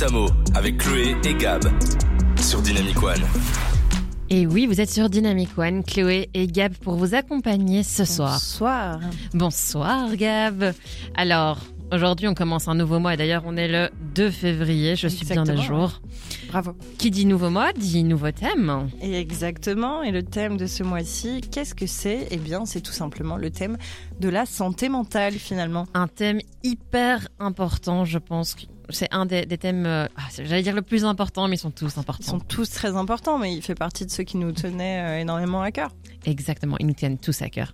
[0.00, 1.64] Motamo avec Chloé et Gab
[2.40, 3.24] sur Dynamic One.
[4.30, 8.34] Et oui, vous êtes sur Dynamic One, Chloé et Gab pour vous accompagner ce soir.
[8.34, 9.00] Bonsoir.
[9.34, 10.72] Bonsoir Gab.
[11.16, 11.58] Alors,
[11.90, 13.16] aujourd'hui on commence un nouveau mois.
[13.16, 14.94] D'ailleurs, on est le 2 février.
[14.94, 16.00] Je suis bien à jour.
[16.46, 16.76] Bravo.
[16.98, 18.90] Qui dit nouveau mois dit nouveau thème.
[19.02, 20.04] Et exactement.
[20.04, 22.28] Et le thème de ce mois-ci, qu'est-ce que c'est?
[22.30, 23.76] Eh bien, c'est tout simplement le thème
[24.20, 25.88] de la santé mentale finalement.
[25.92, 28.54] Un thème hyper important, je pense.
[28.90, 31.70] C'est un des, des thèmes, euh, ah, j'allais dire le plus important, mais ils sont
[31.70, 32.24] tous Ils importants.
[32.24, 35.60] sont tous très importants, mais il fait partie de ceux qui nous tenaient euh, énormément
[35.62, 35.90] à cœur.
[36.28, 37.72] Exactement, ils nous tiennent tous à cœur.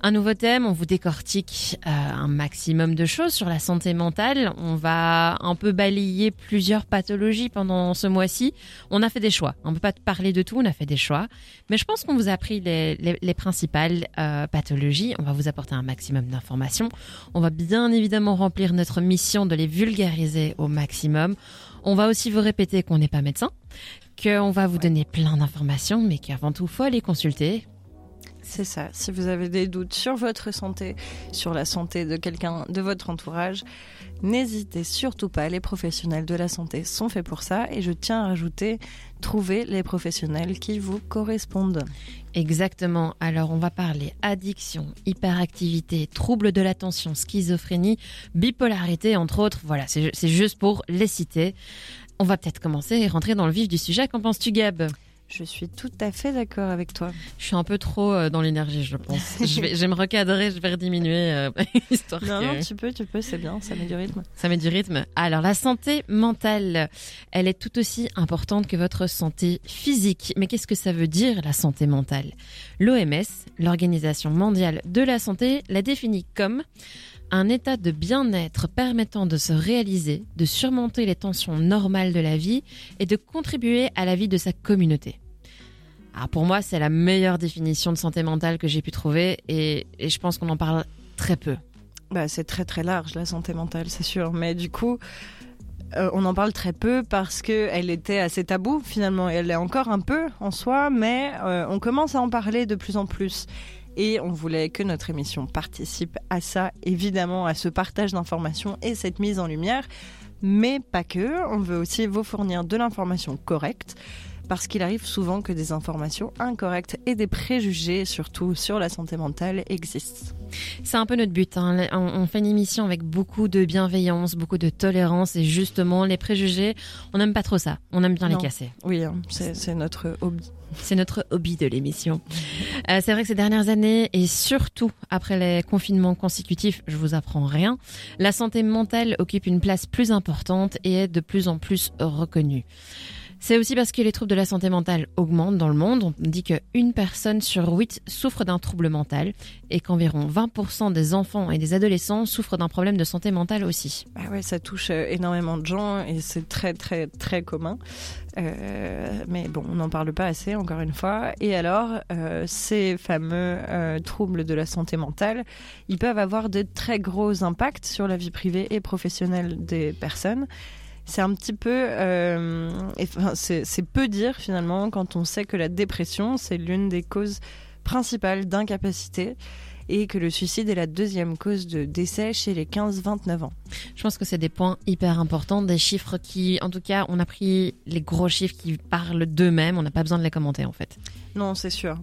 [0.00, 4.52] Un nouveau thème, on vous décortique euh, un maximum de choses sur la santé mentale.
[4.58, 8.54] On va un peu balayer plusieurs pathologies pendant ce mois-ci.
[8.92, 9.56] On a fait des choix.
[9.64, 11.26] On peut pas parler de tout, on a fait des choix.
[11.68, 15.16] Mais je pense qu'on vous a appris les principales euh, pathologies.
[15.18, 16.90] On va vous apporter un maximum d'informations.
[17.34, 21.34] On va bien évidemment remplir notre mission de les vulgariser au maximum.
[21.82, 23.50] On va aussi vous répéter qu'on n'est pas médecin,
[24.22, 27.66] qu'on va vous donner plein d'informations, mais qu'avant tout, faut aller consulter.
[28.42, 28.88] C'est ça.
[28.92, 30.96] Si vous avez des doutes sur votre santé,
[31.32, 33.64] sur la santé de quelqu'un de votre entourage,
[34.22, 35.48] n'hésitez surtout pas.
[35.48, 37.68] Les professionnels de la santé sont faits pour ça.
[37.70, 38.78] Et je tiens à rajouter,
[39.20, 41.84] trouvez les professionnels qui vous correspondent.
[42.34, 43.14] Exactement.
[43.20, 47.98] Alors, on va parler addiction, hyperactivité, troubles de l'attention, schizophrénie,
[48.34, 49.60] bipolarité, entre autres.
[49.64, 51.54] Voilà, c'est juste pour les citer.
[52.18, 54.08] On va peut-être commencer et rentrer dans le vif du sujet.
[54.08, 54.90] Qu'en penses-tu, Gab?
[55.32, 57.12] Je suis tout à fait d'accord avec toi.
[57.38, 59.38] Je suis un peu trop euh, dans l'énergie, je pense.
[59.40, 61.50] je, vais, je vais me recadrer, je vais rediminuer, euh,
[61.90, 64.22] histoire Non, que non, tu peux, tu peux, c'est bien, ça met du rythme.
[64.34, 65.04] ça met du rythme.
[65.14, 66.90] Alors, la santé mentale,
[67.30, 70.32] elle est tout aussi importante que votre santé physique.
[70.36, 72.32] Mais qu'est-ce que ça veut dire, la santé mentale?
[72.80, 73.22] L'OMS,
[73.58, 76.62] l'Organisation mondiale de la santé, la définit comme
[77.30, 82.36] un état de bien-être permettant de se réaliser, de surmonter les tensions normales de la
[82.36, 82.64] vie
[82.98, 85.19] et de contribuer à la vie de sa communauté.
[86.14, 89.86] Alors pour moi, c'est la meilleure définition de santé mentale que j'ai pu trouver et,
[90.00, 90.84] je pense qu'on en parle
[91.16, 91.56] très peu.
[92.10, 94.32] Bah, c'est très très large la santé mentale, c'est sûr.
[94.32, 94.98] Mais du coup,
[95.96, 99.30] euh, on en parle très peu parce que elle était assez taboue finalement.
[99.30, 102.66] Et elle l'est encore un peu en soi, mais euh, on commence à en parler
[102.66, 103.46] de plus en plus.
[103.96, 108.94] Et on voulait que notre émission participe à ça, évidemment, à ce partage d'informations et
[108.94, 109.84] cette mise en lumière.
[110.42, 113.96] Mais pas que, on veut aussi vous fournir de l'information correcte,
[114.50, 119.16] parce qu'il arrive souvent que des informations incorrectes et des préjugés, surtout sur la santé
[119.16, 120.34] mentale, existent.
[120.82, 121.56] C'est un peu notre but.
[121.56, 121.86] hein.
[121.92, 126.74] On, fait une émission avec beaucoup de bienveillance, beaucoup de tolérance et justement les préjugés,
[127.12, 127.78] on n'aime pas trop ça.
[127.92, 128.38] On aime bien Non.
[128.38, 128.72] les casser.
[128.82, 130.50] Oui, hein, c'est c'est notre hobby.
[130.74, 132.20] C'est notre hobby de l'émission.
[132.90, 137.14] Euh, c'est vrai que ces dernières années et surtout après les confinements consécutifs, je vous
[137.14, 137.78] apprends rien,
[138.18, 142.64] la santé mentale occupe une place plus importante et est de plus en plus reconnue.
[143.40, 146.04] C'est aussi parce que les troubles de la santé mentale augmentent dans le monde.
[146.04, 149.32] On dit qu'une personne sur huit souffre d'un trouble mental
[149.70, 154.04] et qu'environ 20% des enfants et des adolescents souffrent d'un problème de santé mentale aussi.
[154.14, 157.78] Ah ouais, ça touche euh, énormément de gens et c'est très très très commun.
[158.38, 161.32] Euh, mais bon, on n'en parle pas assez, encore une fois.
[161.40, 165.44] Et alors, euh, ces fameux euh, troubles de la santé mentale,
[165.88, 170.46] ils peuvent avoir de très gros impacts sur la vie privée et professionnelle des personnes.
[171.10, 172.70] C'est un petit peu, euh,
[173.02, 177.40] enfin, c'est peu dire finalement quand on sait que la dépression, c'est l'une des causes
[177.82, 179.36] principales d'incapacité
[179.88, 183.52] et que le suicide est la deuxième cause de décès chez les 15-29 ans.
[183.96, 187.18] Je pense que c'est des points hyper importants, des chiffres qui, en tout cas, on
[187.18, 190.64] a pris les gros chiffres qui parlent d'eux-mêmes, on n'a pas besoin de les commenter
[190.64, 190.96] en fait.
[191.34, 191.98] Non, c'est sûr.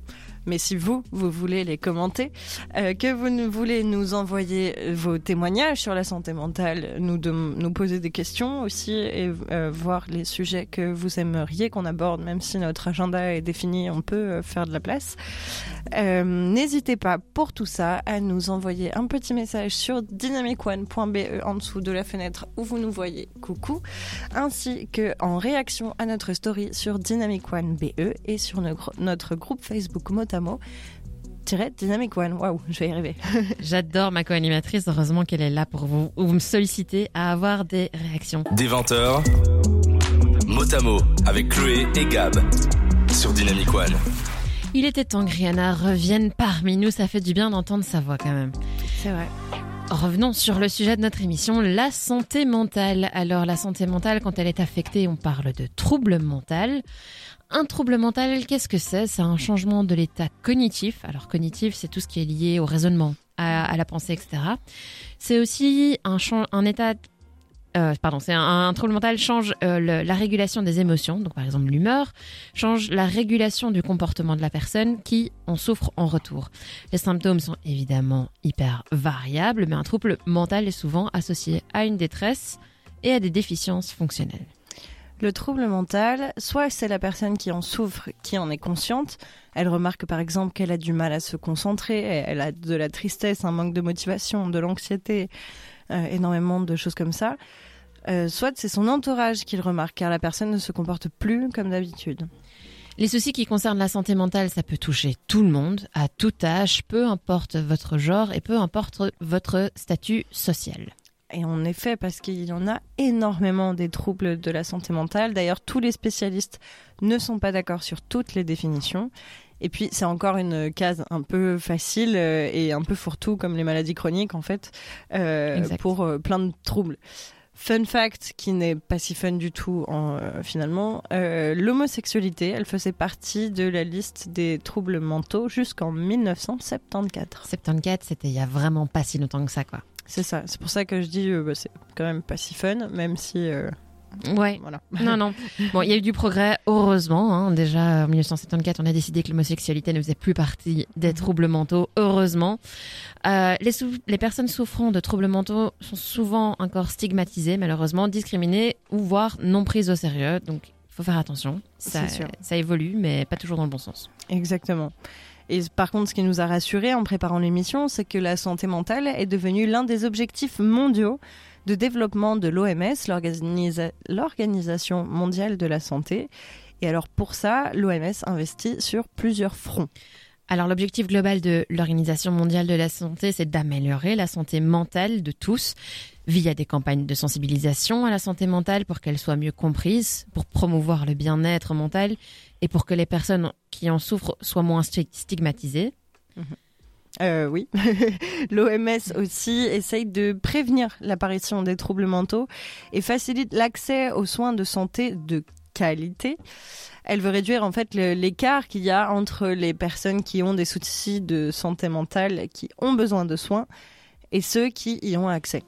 [0.47, 2.31] Mais si vous, vous voulez les commenter,
[2.75, 8.00] euh, que vous voulez nous envoyer vos témoignages sur la santé mentale, nous, nous poser
[8.00, 12.58] des questions aussi et euh, voir les sujets que vous aimeriez qu'on aborde, même si
[12.58, 15.16] notre agenda est défini, on peut euh, faire de la place.
[15.96, 21.56] Euh, N'hésitez pas pour tout ça à nous envoyer un petit message sur dynamicone.be en
[21.56, 23.29] dessous de la fenêtre où vous nous voyez.
[23.41, 23.81] Coucou
[24.34, 29.35] ainsi que en réaction à notre story sur Dynamic One BE et sur no- notre
[29.35, 30.09] groupe Facebook
[31.78, 33.16] Dynamic One, waouh, je vais y arriver.
[33.59, 37.89] J'adore ma co-animatrice, heureusement qu'elle est là pour vous, vous me solliciter à avoir des
[37.93, 38.43] réactions.
[38.51, 39.23] Des 20h,
[40.47, 42.35] Motamo avec Chloé et Gab
[43.09, 43.93] sur Dynamic One.
[44.73, 48.17] Il était temps que Rihanna revienne parmi nous, ça fait du bien d'entendre sa voix
[48.17, 48.51] quand même.
[49.01, 49.28] C'est vrai.
[49.89, 53.09] Revenons sur le sujet de notre émission, la santé mentale.
[53.13, 56.84] Alors la santé mentale, quand elle est affectée, on parle de trouble mental.
[57.49, 59.07] Un trouble mental, qu'est-ce que c'est?
[59.07, 61.05] C'est un changement de l'état cognitif.
[61.05, 64.41] Alors cognitif, c'est tout ce qui est lié au raisonnement, à, la pensée, etc.
[65.19, 66.93] C'est aussi un état
[67.78, 71.70] euh, pardon, c'est un, trouble mental change euh, la régulation des émotions, donc par exemple
[71.70, 72.12] l'humeur,
[72.53, 76.50] change la régulation du comportement de la personne qui en souffre en retour.
[76.91, 81.97] Les symptômes sont évidemment hyper variables, mais un trouble mental est souvent associé à une
[81.97, 82.59] détresse
[83.03, 84.46] et à des déficiences fonctionnelles.
[85.20, 89.18] Le trouble mental, soit c'est la personne qui en souffre, qui en est consciente.
[89.56, 92.90] Elle remarque par exemple qu'elle a du mal à se concentrer, elle a de la
[92.90, 95.29] tristesse, un manque de motivation, de l'anxiété,
[95.90, 97.38] euh, énormément de choses comme ça.
[98.07, 101.49] Euh, soit c'est son entourage qui le remarque, car la personne ne se comporte plus
[101.49, 102.27] comme d'habitude.
[102.97, 106.33] Les soucis qui concernent la santé mentale, ça peut toucher tout le monde, à tout
[106.43, 110.95] âge, peu importe votre genre et peu importe votre statut social.
[111.31, 115.33] Et en effet, parce qu'il y en a énormément des troubles de la santé mentale.
[115.33, 116.59] D'ailleurs, tous les spécialistes
[117.01, 119.11] ne sont pas d'accord sur toutes les définitions.
[119.59, 123.57] Et puis, c'est encore une case un peu facile euh, et un peu fourre-tout, comme
[123.57, 124.71] les maladies chroniques, en fait,
[125.13, 126.97] euh, pour plein de troubles.
[127.59, 132.65] Fun fact, qui n'est pas si fun du tout en, euh, finalement, euh, l'homosexualité, elle
[132.65, 137.49] faisait partie de la liste des troubles mentaux jusqu'en 1974.
[137.49, 139.81] 74, c'était il y a vraiment pas si longtemps que ça, quoi.
[140.05, 142.53] C'est ça, c'est pour ça que je dis, euh, bah, c'est quand même pas si
[142.53, 143.49] fun, même si...
[144.28, 144.59] euh, Ouais.
[144.61, 144.81] voilà.
[145.02, 145.34] Non, non.
[145.73, 147.34] Bon, il y a eu du progrès, heureusement.
[147.34, 147.52] hein.
[147.52, 151.90] Déjà, en 1974, on a décidé que l'homosexualité ne faisait plus partie des troubles mentaux,
[151.97, 152.59] heureusement.
[153.25, 153.55] Euh,
[154.08, 159.64] les, personnes souffrant de troubles mentaux sont souvent encore stigmatisées, malheureusement, discriminées ou voire non
[159.64, 160.40] prises au sérieux.
[160.40, 161.61] Donc, il faut faire attention.
[161.78, 162.28] Ça, sûr.
[162.41, 164.09] ça évolue, mais pas toujours dans le bon sens.
[164.29, 164.91] Exactement.
[165.49, 168.67] Et par contre, ce qui nous a rassurés en préparant l'émission, c'est que la santé
[168.67, 171.19] mentale est devenue l'un des objectifs mondiaux
[171.67, 176.29] de développement de l'OMS, l'organisa- l'Organisation mondiale de la santé.
[176.81, 179.90] Et alors pour ça, l'OMS investit sur plusieurs fronts.
[180.47, 185.34] Alors l'objectif global de l'Organisation mondiale de la santé, c'est d'améliorer la santé mentale de
[185.34, 185.73] tous
[186.25, 190.46] via des campagnes de sensibilisation à la santé mentale pour qu'elle soit mieux comprise, pour
[190.46, 192.16] promouvoir le bien-être mental
[192.61, 195.93] et pour que les personnes qui en souffrent soient moins sti- stigmatisées.
[197.22, 197.67] Euh, oui.
[198.52, 202.47] L'OMS aussi essaye de prévenir l'apparition des troubles mentaux
[202.93, 205.43] et facilite l'accès aux soins de santé de
[205.73, 206.37] qualité.
[207.03, 210.66] Elle veut réduire en fait l'écart qu'il y a entre les personnes qui ont des
[210.66, 213.67] soucis de santé mentale, qui ont besoin de soins,
[214.31, 215.64] et ceux qui y ont accès.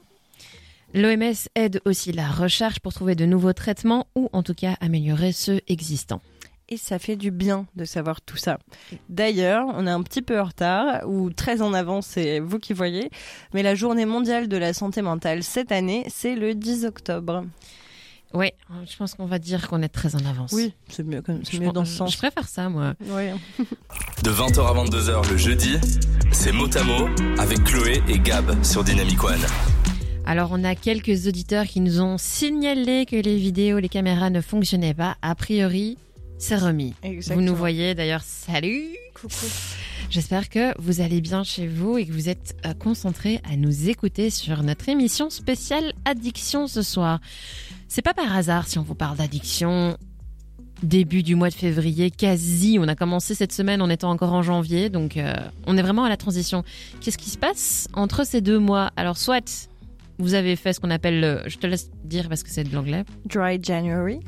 [0.92, 5.32] L'OMS aide aussi la recherche pour trouver de nouveaux traitements ou en tout cas améliorer
[5.32, 6.20] ceux existants.
[6.72, 8.58] Et ça fait du bien de savoir tout ça.
[9.08, 12.74] D'ailleurs, on est un petit peu en retard, ou très en avance, c'est vous qui
[12.74, 13.10] voyez,
[13.52, 17.44] mais la journée mondiale de la santé mentale cette année, c'est le 10 octobre.
[18.34, 18.52] Oui,
[18.88, 20.52] je pense qu'on va dire qu'on est très en avance.
[20.52, 22.14] Oui, c'est mieux, comme- c'est Je, mieux dans ce je sens.
[22.16, 22.94] préfère ça, moi.
[23.00, 23.24] Oui.
[24.22, 25.76] De 20h à 22h le jeudi,
[26.30, 27.08] c'est mot à mot
[27.38, 29.40] avec Chloé et Gab sur Dynamic One.
[30.24, 34.40] Alors, on a quelques auditeurs qui nous ont signalé que les vidéos, les caméras ne
[34.40, 35.16] fonctionnaient pas.
[35.22, 35.98] A priori,
[36.40, 36.94] c'est remis.
[37.28, 38.22] Vous nous voyez d'ailleurs.
[38.22, 39.46] Salut Coucou.
[40.08, 43.88] J'espère que vous allez bien chez vous et que vous êtes euh, concentrés à nous
[43.88, 47.20] écouter sur notre émission spéciale Addiction ce soir.
[47.88, 49.96] C'est pas par hasard si on vous parle d'addiction.
[50.82, 52.78] Début du mois de février, quasi.
[52.80, 55.34] On a commencé cette semaine en étant encore en janvier, donc euh,
[55.66, 56.64] on est vraiment à la transition.
[57.00, 58.90] Qu'est-ce qui se passe entre ces deux mois?
[58.96, 59.68] Alors, soit
[60.18, 62.74] vous avez fait ce qu'on appelle, le, je te laisse dire parce que c'est de
[62.74, 64.20] l'anglais, Dry January.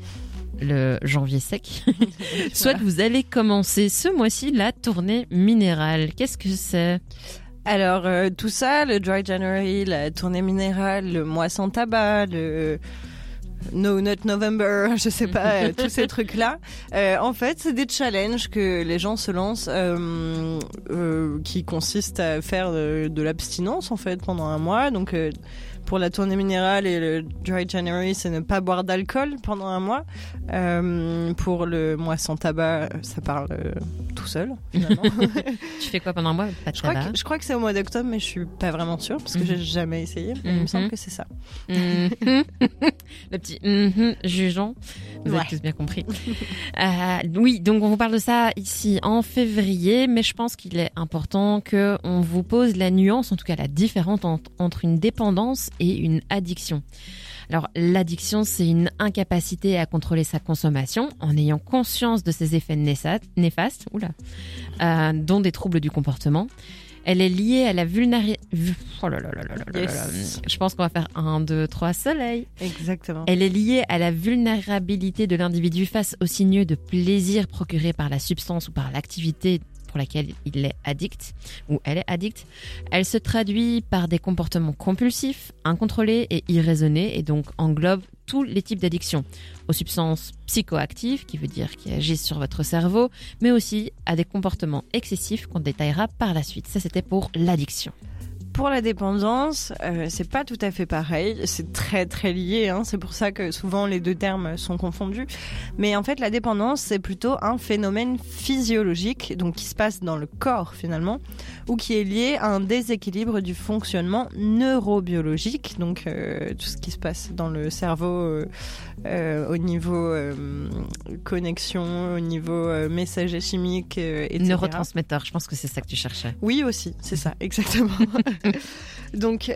[0.60, 1.84] Le janvier sec.
[2.52, 6.14] Soit vous allez commencer ce mois-ci la tournée minérale.
[6.14, 7.00] Qu'est-ce que c'est
[7.64, 12.78] Alors, euh, tout ça, le Dry January, la tournée minérale, le mois sans tabac, le
[13.72, 16.58] No Nut November, je sais pas, euh, tous ces trucs-là.
[16.94, 20.58] Euh, en fait, c'est des challenges que les gens se lancent euh,
[20.90, 24.90] euh, qui consistent à faire de, de l'abstinence, en fait, pendant un mois.
[24.90, 25.30] Donc, euh,
[25.92, 29.78] pour la tournée minérale et le Dry January, c'est ne pas boire d'alcool pendant un
[29.78, 30.06] mois.
[30.50, 33.74] Euh, pour le mois sans tabac, ça parle euh,
[34.22, 35.02] tout seul, finalement.
[35.80, 36.48] Tu fais quoi pendant un mois?
[36.64, 38.44] Pas de Je crois, que, je crois que c'est au mois d'octobre, mais je suis
[38.46, 39.46] pas vraiment sûre parce que Mhm.
[39.46, 40.34] j'ai jamais essayé.
[40.44, 40.66] mais Il me Mhm.
[40.68, 41.26] semble que c'est ça.
[41.68, 42.10] Mhm.
[43.30, 44.74] Le petit mhm, jugeant.
[45.24, 45.40] Vous Ouais.
[45.40, 46.04] avez tous bien compris.
[46.80, 50.78] Euh, oui, donc on vous parle de ça ici en février, mais je pense qu'il
[50.78, 54.84] est important que on vous pose la nuance, en tout cas la différence en- entre
[54.84, 56.82] une dépendance et une addiction.
[57.52, 62.76] Alors l'addiction, c'est une incapacité à contrôler sa consommation en ayant conscience de ses effets
[62.76, 63.88] néfastes,
[64.80, 66.46] euh, dont des troubles du comportement.
[67.04, 68.40] Elle est liée à la vulnérabilité.
[69.02, 69.08] Oh
[73.26, 78.08] Elle est liée à la vulnérabilité de l'individu face aux signaux de plaisir procurés par
[78.08, 79.60] la substance ou par l'activité
[79.92, 81.34] pour laquelle il est addict
[81.68, 82.46] ou elle est addict.
[82.90, 88.62] Elle se traduit par des comportements compulsifs, incontrôlés et irraisonnés et donc englobe tous les
[88.62, 89.24] types d'addictions,
[89.68, 93.10] aux substances psychoactives, qui veut dire qui agissent sur votre cerveau,
[93.42, 96.66] mais aussi à des comportements excessifs qu'on détaillera par la suite.
[96.66, 97.92] Ça, c'était pour l'addiction.
[98.52, 101.40] Pour la dépendance, euh, c'est pas tout à fait pareil.
[101.46, 102.68] C'est très très lié.
[102.68, 102.84] Hein.
[102.84, 105.26] C'est pour ça que souvent les deux termes sont confondus.
[105.78, 110.16] Mais en fait, la dépendance, c'est plutôt un phénomène physiologique, donc qui se passe dans
[110.16, 111.18] le corps finalement,
[111.68, 116.90] ou qui est lié à un déséquilibre du fonctionnement neurobiologique, donc euh, tout ce qui
[116.90, 118.46] se passe dans le cerveau euh,
[119.06, 120.12] euh, au niveau
[121.24, 124.44] connexion, au niveau messager chimique, etc.
[124.44, 126.34] Neurotransmetteur, je pense que c'est ça que tu cherchais.
[126.42, 127.90] Oui aussi, c'est ça, exactement.
[129.14, 129.52] Donc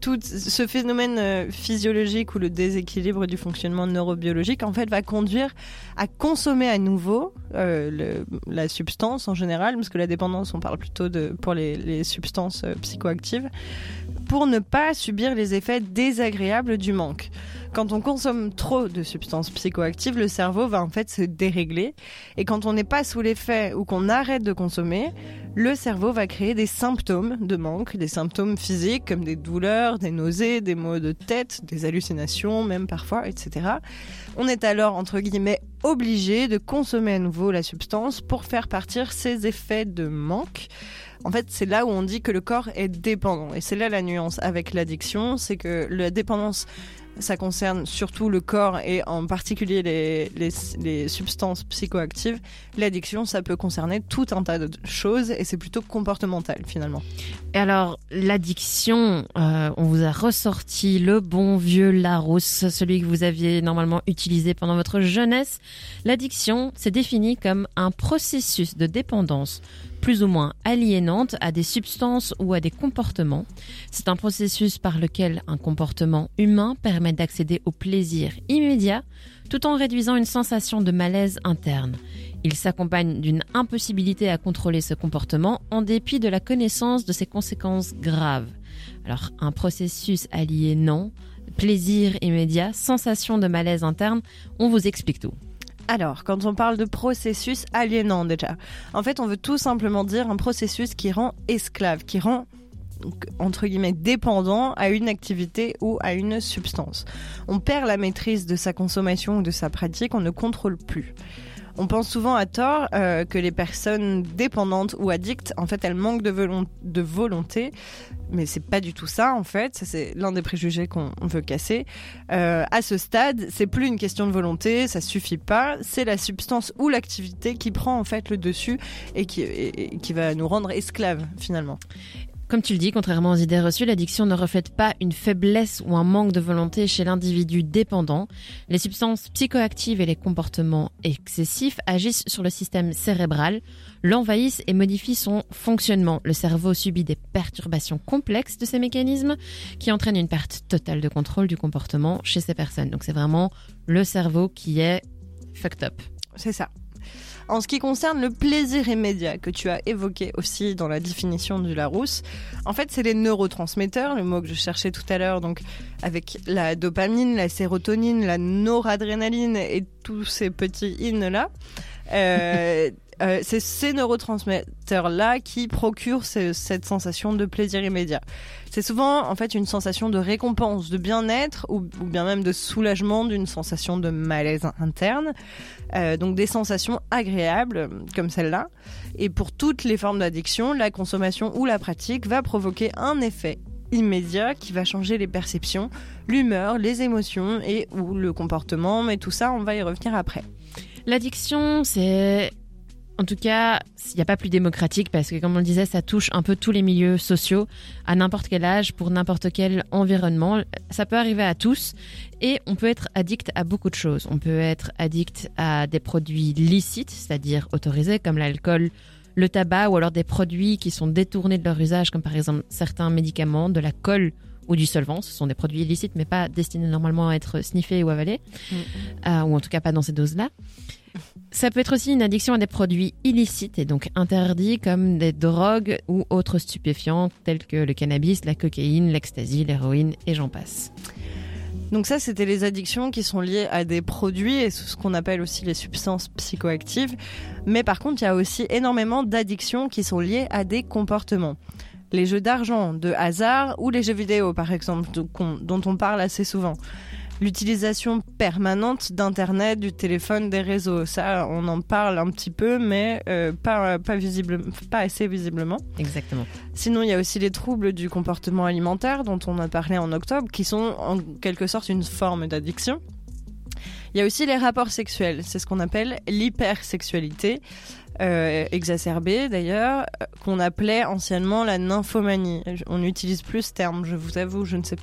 [0.00, 5.52] tout ce phénomène physiologique ou le déséquilibre du fonctionnement neurobiologique en fait va conduire
[5.96, 10.78] à consommer à nouveau le, la substance en général, parce que la dépendance on parle
[10.78, 13.48] plutôt de pour les substances psychoactives,
[14.28, 17.30] pour ne pas subir les effets désagréables du manque.
[17.72, 21.94] Quand on consomme trop de substances psychoactives, le cerveau va en fait se dérégler.
[22.36, 25.12] Et quand on n'est pas sous l'effet ou qu'on arrête de consommer,
[25.54, 30.10] le cerveau va créer des symptômes de manque, des symptômes physiques comme des douleurs, des
[30.10, 33.66] nausées, des maux de tête, des hallucinations même parfois, etc.
[34.36, 39.12] On est alors, entre guillemets, obligé de consommer à nouveau la substance pour faire partir
[39.12, 40.68] ces effets de manque.
[41.24, 43.54] En fait, c'est là où on dit que le corps est dépendant.
[43.54, 46.66] Et c'est là la nuance avec l'addiction, c'est que la dépendance
[47.18, 52.38] ça concerne surtout le corps et en particulier les, substances psychoactives.
[52.76, 57.02] L'addiction, ça peut concerner tout un tas de choses et c'est plutôt comportemental finalement.
[57.54, 63.22] Et alors, l'addiction, euh, on vous a ressorti le bon vieux Larousse, celui que vous
[63.22, 65.60] aviez normalement utilisé pendant votre jeunesse.
[66.04, 69.62] L'addiction, c'est défini comme un processus de dépendance
[70.06, 73.44] plus ou moins aliénante à des substances ou à des comportements.
[73.90, 79.02] C'est un processus par lequel un comportement humain permet d'accéder au plaisir immédiat
[79.50, 81.96] tout en réduisant une sensation de malaise interne.
[82.44, 87.26] Il s'accompagne d'une impossibilité à contrôler ce comportement en dépit de la connaissance de ses
[87.26, 88.52] conséquences graves.
[89.06, 91.10] Alors un processus aliénant,
[91.56, 94.20] plaisir immédiat, sensation de malaise interne,
[94.60, 95.34] on vous explique tout.
[95.88, 98.56] Alors, quand on parle de processus aliénant déjà,
[98.92, 102.46] en fait, on veut tout simplement dire un processus qui rend esclave, qui rend
[103.38, 107.04] entre guillemets dépendant à une activité ou à une substance.
[107.46, 111.14] On perd la maîtrise de sa consommation ou de sa pratique, on ne contrôle plus.
[111.78, 115.94] On pense souvent à tort euh, que les personnes dépendantes ou addictes, en fait, elles
[115.94, 117.72] manquent de, volon de volonté,
[118.30, 119.80] mais c'est pas du tout ça, en fait.
[119.82, 121.84] C'est l'un des préjugés qu'on veut casser.
[122.32, 125.76] Euh, à ce stade, c'est plus une question de volonté, ça suffit pas.
[125.82, 128.78] C'est la substance ou l'activité qui prend en fait le dessus
[129.14, 131.78] et qui, et qui va nous rendre esclaves finalement.
[132.48, 135.96] Comme tu le dis, contrairement aux idées reçues, l'addiction ne reflète pas une faiblesse ou
[135.96, 138.28] un manque de volonté chez l'individu dépendant.
[138.68, 143.62] Les substances psychoactives et les comportements excessifs agissent sur le système cérébral,
[144.04, 146.20] l'envahissent et modifient son fonctionnement.
[146.22, 149.34] Le cerveau subit des perturbations complexes de ces mécanismes
[149.80, 152.90] qui entraînent une perte totale de contrôle du comportement chez ces personnes.
[152.90, 153.50] Donc c'est vraiment
[153.88, 155.02] le cerveau qui est
[155.52, 156.00] fucked up.
[156.36, 156.68] C'est ça.
[157.48, 161.60] En ce qui concerne le plaisir immédiat que tu as évoqué aussi dans la définition
[161.60, 162.22] du Larousse,
[162.64, 165.60] en fait, c'est les neurotransmetteurs, le mot que je cherchais tout à l'heure, donc
[166.02, 171.50] avec la dopamine, la sérotonine, la noradrénaline et tous ces petits in là.
[172.12, 172.90] Euh,
[173.22, 178.20] euh, c'est ces neurotransmetteurs-là qui procurent ce, cette sensation de plaisir immédiat.
[178.70, 182.52] C'est souvent en fait une sensation de récompense, de bien-être ou, ou, bien même de
[182.52, 185.32] soulagement d'une sensation de malaise interne.
[185.94, 188.68] Euh, donc des sensations agréables comme celle-là.
[189.16, 193.58] Et pour toutes les formes d'addiction, la consommation ou la pratique va provoquer un effet
[193.92, 195.90] immédiat qui va changer les perceptions,
[196.28, 199.02] l'humeur, les émotions et ou le comportement.
[199.02, 200.42] Mais tout ça, on va y revenir après.
[201.06, 202.50] L'addiction, c'est
[203.18, 203.80] en tout cas,
[204.12, 206.42] il n'y a pas plus démocratique parce que, comme on le disait, ça touche un
[206.42, 207.66] peu tous les milieux sociaux,
[208.06, 210.62] à n'importe quel âge, pour n'importe quel environnement.
[210.90, 211.94] Ça peut arriver à tous
[212.42, 214.26] et on peut être addict à beaucoup de choses.
[214.30, 218.90] On peut être addict à des produits licites, c'est-à-dire autorisés, comme l'alcool,
[219.34, 222.64] le tabac, ou alors des produits qui sont détournés de leur usage, comme par exemple
[222.68, 224.32] certains médicaments, de la colle
[224.68, 225.22] ou du solvant.
[225.22, 228.74] Ce sont des produits illicites, mais pas destinés normalement à être sniffés ou avalés, mmh.
[229.26, 230.48] euh, ou en tout cas pas dans ces doses-là.
[231.50, 235.32] Ça peut être aussi une addiction à des produits illicites et donc interdits comme des
[235.32, 240.92] drogues ou autres stupéfiants tels que le cannabis, la cocaïne, l'ecstasy, l'héroïne et j'en passe.
[241.92, 245.40] Donc ça, c'était les addictions qui sont liées à des produits et ce qu'on appelle
[245.40, 247.14] aussi les substances psychoactives.
[247.64, 251.56] Mais par contre, il y a aussi énormément d'addictions qui sont liées à des comportements.
[252.12, 256.44] Les jeux d'argent, de hasard ou les jeux vidéo, par exemple, dont on parle assez
[256.44, 256.74] souvent
[257.40, 261.06] l'utilisation permanente d'Internet, du téléphone, des réseaux.
[261.06, 264.60] Ça, on en parle un petit peu, mais euh, pas, pas, visible,
[264.90, 265.78] pas assez visiblement.
[265.98, 266.46] Exactement.
[266.74, 270.12] Sinon, il y a aussi les troubles du comportement alimentaire dont on a parlé en
[270.12, 273.00] octobre, qui sont en quelque sorte une forme d'addiction.
[274.14, 277.60] Il y a aussi les rapports sexuels, c'est ce qu'on appelle l'hypersexualité.
[278.20, 280.06] Euh, exacerbée d'ailleurs,
[280.40, 282.62] qu'on appelait anciennement la nymphomanie.
[282.86, 284.96] On n'utilise plus ce terme, je vous avoue, je ne sais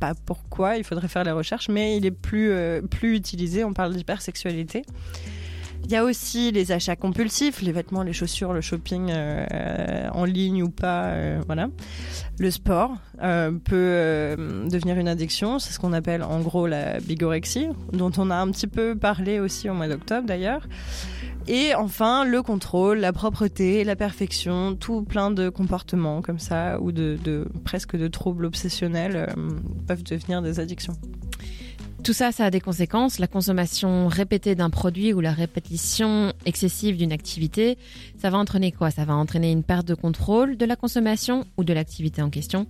[0.00, 3.72] pas pourquoi, il faudrait faire les recherches, mais il est plus, euh, plus utilisé, on
[3.72, 4.82] parle d'hypersexualité.
[5.84, 10.24] Il y a aussi les achats compulsifs, les vêtements, les chaussures, le shopping euh, en
[10.24, 11.68] ligne ou pas, euh, voilà.
[12.38, 14.36] Le sport peut
[14.68, 18.50] devenir une addiction, c'est ce qu'on appelle en gros la bigorexie, dont on a un
[18.50, 20.66] petit peu parlé aussi au mois d'octobre d'ailleurs.
[21.48, 26.90] Et enfin, le contrôle, la propreté, la perfection, tout plein de comportements comme ça, ou
[26.90, 29.50] de, presque de troubles obsessionnels, euh,
[29.86, 30.94] peuvent devenir des addictions.
[32.02, 33.18] Tout ça, ça a des conséquences.
[33.18, 37.78] La consommation répétée d'un produit ou la répétition excessive d'une activité,
[38.18, 38.90] ça va entraîner quoi?
[38.90, 42.66] Ça va entraîner une perte de contrôle de la consommation ou de l'activité en question,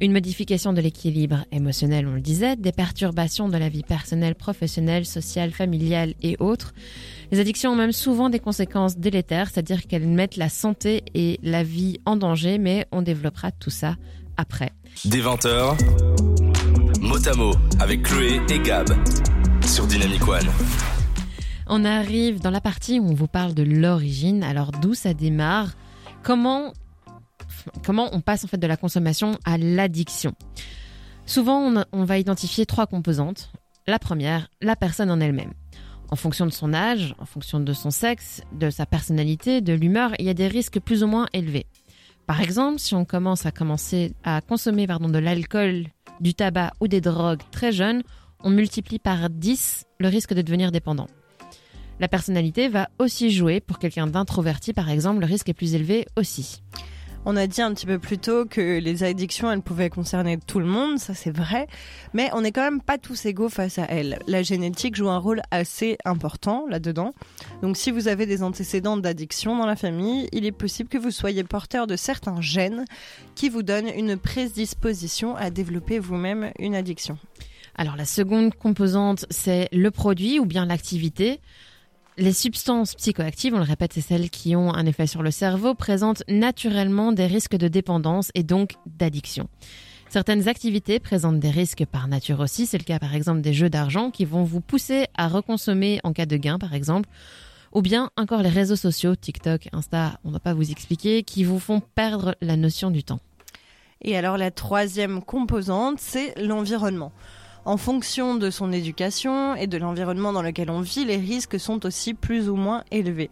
[0.00, 5.06] une modification de l'équilibre émotionnel, on le disait, des perturbations de la vie personnelle, professionnelle,
[5.06, 6.74] sociale, familiale et autres.
[7.32, 11.62] Les addictions ont même souvent des conséquences délétères, c'est-à-dire qu'elles mettent la santé et la
[11.62, 13.96] vie en danger, mais on développera tout ça
[14.36, 14.70] après.
[15.04, 15.46] Des 20
[17.36, 18.88] mot avec Chloé et Gab
[19.64, 20.48] sur Dynamic One.
[21.68, 24.44] On arrive dans la partie où on vous parle de l'origine.
[24.44, 25.72] Alors d'où ça démarre?
[26.22, 26.72] Comment
[27.84, 30.34] comment on passe en fait de la consommation à l'addiction
[31.26, 33.50] Souvent, on, va identifier trois composantes.
[33.88, 35.52] La première, la personne en elle-même.
[36.08, 40.12] En fonction de son âge, en fonction de son sexe, de sa personnalité, de l'humeur,
[40.20, 41.66] il y a des risques plus ou moins élevés.
[42.26, 45.86] Par exemple, si on commence à commencer à consommer pardon, de l'alcool,
[46.20, 48.02] du tabac ou des drogues très jeune,
[48.44, 51.08] on multiplie par 10 le risque de devenir dépendant.
[51.98, 53.60] La personnalité va aussi jouer.
[53.60, 56.62] Pour quelqu'un d'introverti, par exemple, le risque est plus élevé aussi.
[57.28, 60.60] On a dit un petit peu plus tôt que les addictions, elles pouvaient concerner tout
[60.60, 61.66] le monde, ça c'est vrai,
[62.14, 64.20] mais on n'est quand même pas tous égaux face à elles.
[64.28, 67.14] La génétique joue un rôle assez important là-dedans.
[67.62, 71.10] Donc si vous avez des antécédents d'addiction dans la famille, il est possible que vous
[71.10, 72.84] soyez porteur de certains gènes
[73.34, 77.18] qui vous donnent une prédisposition à développer vous-même une addiction.
[77.74, 81.40] Alors la seconde composante, c'est le produit ou bien l'activité.
[82.18, 85.74] Les substances psychoactives, on le répète, c'est celles qui ont un effet sur le cerveau,
[85.74, 89.50] présentent naturellement des risques de dépendance et donc d'addiction.
[90.08, 93.68] Certaines activités présentent des risques par nature aussi, c'est le cas par exemple des jeux
[93.68, 97.10] d'argent qui vont vous pousser à reconsommer en cas de gain par exemple,
[97.72, 101.44] ou bien encore les réseaux sociaux, TikTok, Insta, on ne va pas vous expliquer, qui
[101.44, 103.20] vous font perdre la notion du temps.
[104.00, 107.12] Et alors la troisième composante, c'est l'environnement.
[107.66, 111.84] En fonction de son éducation et de l'environnement dans lequel on vit, les risques sont
[111.84, 113.28] aussi plus ou moins élevés.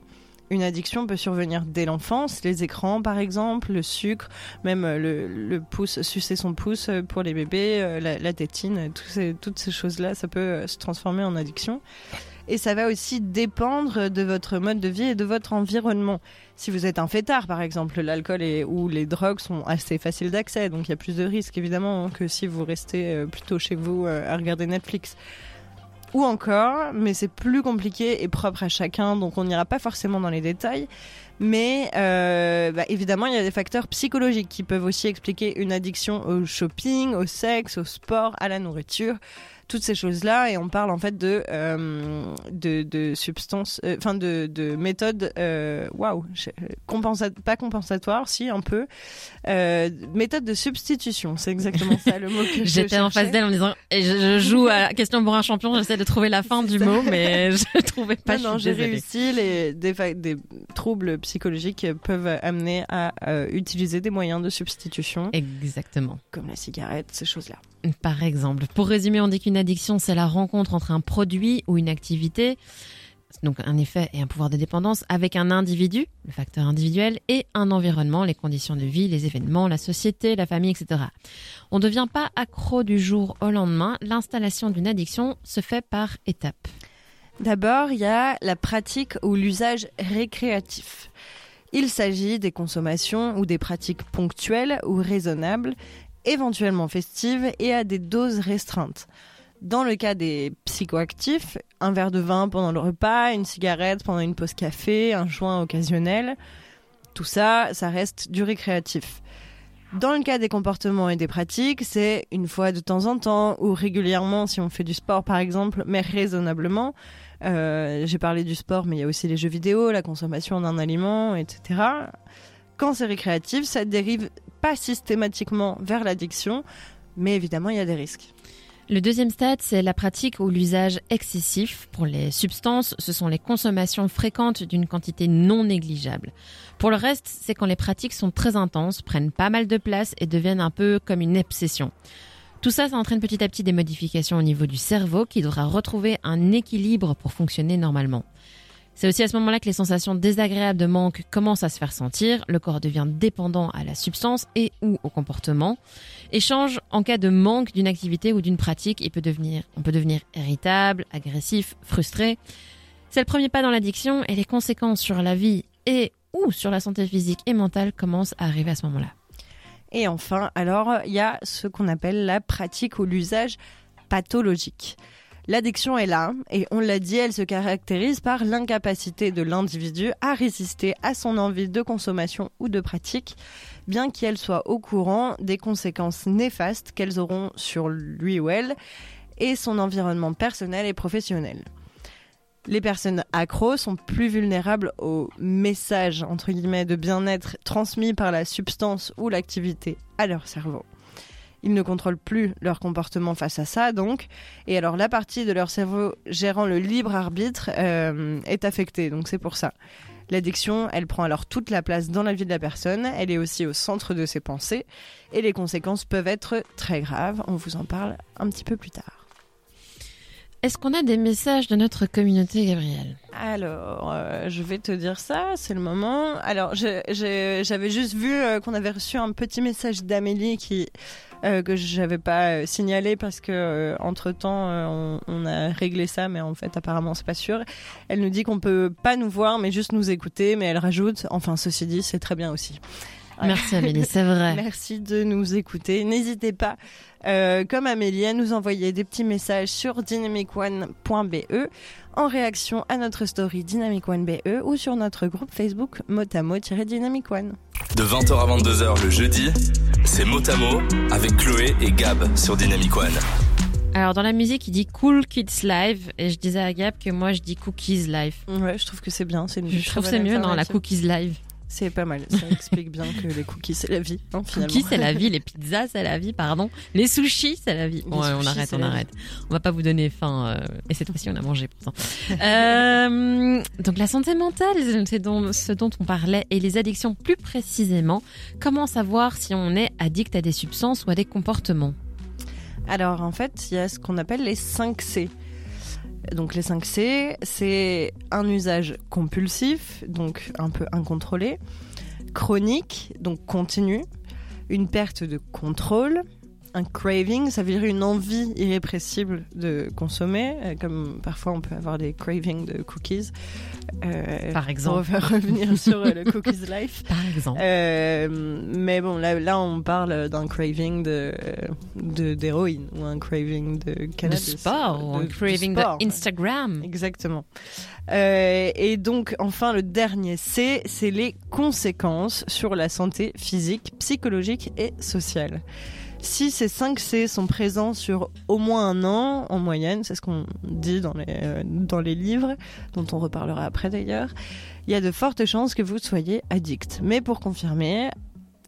[0.51, 4.29] Une addiction peut survenir dès l'enfance, les écrans par exemple, le sucre,
[4.65, 8.91] même le, pouce, sucer son pouce pour les bébés, euh, la, tétine,
[9.41, 11.81] toutes ces choses-là, ça peut euh, se transformer en addiction
[12.49, 16.21] et ça va aussi dépendre de votre mode de vie et de votre environnement.
[16.57, 20.69] Si vous êtes un fêtard, par exemple, l'alcool ou les drogues sont assez faciles d'accès,
[20.69, 23.75] donc il y a plus de risques évidemment que si vous restez euh, plutôt chez
[23.75, 25.17] vous euh, à regarder Netflix.
[26.13, 30.21] Ou encore, mais c'est plus compliqué et propre à chacun, donc on n'ira pas forcément
[30.21, 30.87] dans les détails.
[31.41, 35.73] Mais euh, bah, évidemment, il y a des facteurs psychologiques qui peuvent aussi expliquer une
[35.73, 39.17] addiction au shopping, au sexe, au sport, à la nourriture
[39.69, 40.51] toutes ces choses-là.
[40.51, 45.33] Et on parle en fait de, euh, de, de, substances, euh, enfin de, de méthodes,
[45.39, 46.25] euh, waouh,
[46.89, 48.87] wow, pas compensatoires, si un peu,
[50.15, 51.37] méthode de substitution.
[51.37, 54.69] C'est exactement ça le mot que J'étais en face d'elle en disant, et je, joue
[54.69, 58.17] à question pour un champion, j'essaie de trouver la fin du mot, mais je trouvais
[58.17, 58.39] pas.
[58.39, 59.33] Non, j'ai réussi.
[59.33, 60.37] Les, des, des
[60.75, 63.13] troubles psychologiques peuvent amener à
[63.51, 65.31] utiliser des moyens de substitution.
[65.33, 66.19] Exactement.
[66.31, 67.57] Comme la cigarette, ces choses-là.
[68.03, 68.67] Par exemple.
[68.75, 72.57] Pour résumer, on dit qu'une addiction, c'est la rencontre entre un produit ou une activité,
[73.43, 77.47] donc un effet et un pouvoir de dépendance, avec un individu, le facteur individuel, et
[77.53, 81.03] un environnement, les conditions de vie, les événements, la société, la famille, etc.
[81.71, 83.99] On ne devient pas accro du jour au lendemain.
[84.01, 86.69] L'installation d'une addiction se fait par étapes.
[87.41, 91.11] D'abord, il y a la pratique ou l'usage récréatif.
[91.73, 95.75] Il s'agit des consommations ou des pratiques ponctuelles ou raisonnables
[96.25, 99.07] éventuellement festive et à des doses restreintes.
[99.63, 104.21] Dans le cas des psychoactifs, un verre de vin pendant le repas, une cigarette pendant
[104.21, 106.37] une pause café, un joint occasionnel,
[107.15, 109.23] tout ça, ça reste du récréatif.
[109.95, 113.57] Dans le cas des comportements et des pratiques, c'est une fois de temps en temps
[113.61, 116.95] ou régulièrement si on fait du sport par exemple, mais raisonnablement.
[117.45, 120.61] Euh, J'ai parlé du sport, mais il y a aussi les jeux vidéo, la consommation
[120.61, 121.81] d'un aliment, etc.
[122.77, 124.31] Quand c'est récréatif, ça dérive
[124.65, 126.65] pas systématiquement vers l'addiction,
[127.19, 128.33] mais évidemment il y a des risques.
[128.89, 131.87] Le deuxième stade, c'est la pratique ou l'usage excessif.
[131.93, 136.33] Pour les substances, ce sont les consommations fréquentes d'une quantité non négligeable.
[136.79, 140.15] Pour le reste, c'est quand les pratiques sont très intenses, prennent pas mal de place
[140.17, 141.93] et deviennent un peu comme une obsession.
[142.63, 145.67] Tout ça, ça entraîne petit à petit des modifications au niveau du cerveau qui devra
[145.67, 148.25] retrouver un équilibre pour fonctionner normalement.
[148.95, 151.93] C'est aussi à ce moment-là que les sensations désagréables de manque commencent à se faire
[151.93, 155.79] sentir, le corps devient dépendant à la substance et ou au comportement,
[156.33, 159.83] et change en cas de manque d'une activité ou d'une pratique, il peut devenir, on
[159.83, 162.39] peut devenir irritable, agressif, frustré.
[163.11, 166.71] C'est le premier pas dans l'addiction et les conséquences sur la vie et ou sur
[166.71, 169.13] la santé physique et mentale commencent à arriver à ce moment-là.
[169.93, 173.57] Et enfin, alors, il y a ce qu'on appelle la pratique ou l'usage
[174.09, 174.97] pathologique.
[175.47, 180.33] L'addiction est là, et on l'a dit, elle se caractérise par l'incapacité de l'individu à
[180.33, 183.37] résister à son envie de consommation ou de pratique,
[183.87, 188.75] bien qu'elle soit au courant des conséquences néfastes qu'elles auront sur lui ou elle
[189.37, 191.63] et son environnement personnel et professionnel.
[192.67, 198.47] Les personnes accros sont plus vulnérables aux messages entre guillemets de bien-être transmis par la
[198.47, 200.87] substance ou l'activité à leur cerveau.
[201.65, 204.27] Ils ne contrôlent plus leur comportement face à ça, donc.
[204.67, 209.29] Et alors, la partie de leur cerveau gérant le libre arbitre euh, est affectée, donc
[209.29, 209.73] c'est pour ça.
[210.29, 213.39] L'addiction, elle prend alors toute la place dans la vie de la personne, elle est
[213.39, 214.85] aussi au centre de ses pensées,
[215.33, 217.43] et les conséquences peuvent être très graves.
[217.47, 219.25] On vous en parle un petit peu plus tard.
[220.65, 225.21] Est-ce qu'on a des messages de notre communauté, Gabriel Alors, euh, je vais te dire
[225.21, 226.37] ça, c'est le moment.
[226.39, 230.89] Alors, j'avais juste vu euh, qu'on avait reçu un petit message d'Amélie qui
[231.45, 236.41] euh, que j'avais pas signalé parce que entre temps on, on, a réglé ça, mais
[236.41, 237.61] en fait apparemment c'est pas sûr.
[238.09, 240.57] Elle nous dit qu'on peut pas nous voir, mais juste nous écouter.
[240.57, 242.81] Mais elle rajoute, enfin ceci dit, c'est très bien aussi.
[243.43, 244.55] Merci Amélie, c'est vrai.
[244.57, 246.05] Merci de nous écouter.
[246.05, 246.77] N'hésitez pas,
[247.27, 251.37] euh, comme Amélie, à nous envoyer des petits messages sur dynamicone.be
[252.17, 257.55] en réaction à notre story Dynamic One BE ou sur notre groupe Facebook Motamo-Dynamic One.
[257.97, 259.51] De 20h à 22h le jeudi,
[260.05, 263.13] c'est Motamo avec Chloé et Gab sur Dynamic One.
[263.95, 267.11] Alors dans la musique, il dit Cool Kids Live et je disais à Gab que
[267.11, 268.35] moi je dis Cookies Live.
[268.49, 269.47] Ouais, je trouve que c'est bien.
[269.47, 271.37] Une je trouve c'est mieux dans la Cookies Live.
[271.67, 274.73] C'est pas mal, ça explique bien que les cookies c'est la vie, hein, finalement.
[274.73, 276.71] Cookies c'est la vie, les pizzas c'est la vie, pardon.
[276.95, 278.05] Les sushis c'est la vie.
[278.11, 279.09] on arrête, on arrête.
[279.51, 280.57] On va pas vous donner faim.
[280.61, 281.93] Euh, et cette fois-ci on a mangé pourtant.
[282.31, 288.23] euh, donc la santé mentale, c'est ce dont on parlait, et les addictions plus précisément.
[288.61, 291.95] Comment savoir si on est addict à des substances ou à des comportements?
[292.87, 295.29] Alors en fait, il y a ce qu'on appelle les 5 C.
[296.33, 301.59] Donc les 5 C, c'est un usage compulsif, donc un peu incontrôlé,
[302.35, 304.05] chronique, donc continu,
[304.69, 306.23] une perte de contrôle,
[306.75, 311.77] un craving, ça veut dire une envie irrépressible de consommer, euh, comme parfois on peut
[311.77, 313.31] avoir des cravings de cookies.
[314.05, 314.99] Euh, Par exemple.
[314.99, 317.05] On va revenir sur euh, le cookies life.
[317.05, 317.61] Par exemple.
[317.61, 321.33] mais bon, là, là on parle d'un craving de
[322.35, 324.55] d'héroïne ou un craving de cannabis.
[324.55, 326.83] De sport ou un craving d'Instagram.
[326.83, 327.45] Exactement.
[328.11, 334.93] et donc, enfin, le dernier C, c'est les conséquences sur la santé physique, psychologique et
[334.99, 335.63] sociale.
[336.25, 340.23] Si ces 5 C sont présents sur au moins un an en moyenne, c'est ce
[340.23, 342.57] qu'on dit dans les, euh, dans les livres,
[342.95, 344.31] dont on reparlera après d'ailleurs,
[344.87, 347.01] il y a de fortes chances que vous soyez addict.
[347.03, 348.09] Mais pour confirmer,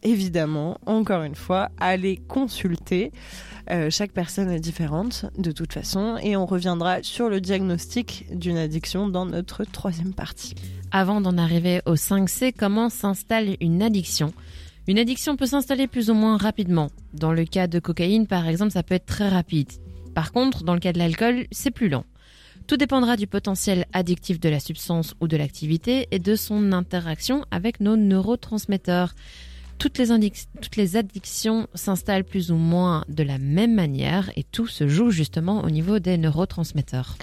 [0.03, 3.11] évidemment, encore une fois, allez consulter.
[3.71, 8.59] Euh, chaque personne est différente de toute façon et on reviendra sur le diagnostic d'une
[8.59, 10.55] addiction dans notre troisième partie.
[10.93, 14.35] Avant d'en arriver au 5C, comment s'installe une addiction?
[14.89, 16.91] Une addiction peut s'installer plus ou moins rapidement.
[17.13, 19.71] Dans le cas de cocaïne, par exemple, ça peut être très rapide.
[20.15, 22.05] Par contre, dans le cas de l'alcool, c'est plus lent.
[22.67, 27.45] Tout dépendra du potentiel addictif de la substance ou de l'activité et de son interaction
[27.51, 29.15] avec nos neurotransmetteurs.
[29.79, 35.11] Toutes les, addictions s'installent plus ou moins de la même manière et tout se joue
[35.11, 37.17] justement au niveau des neurotransmetteurs.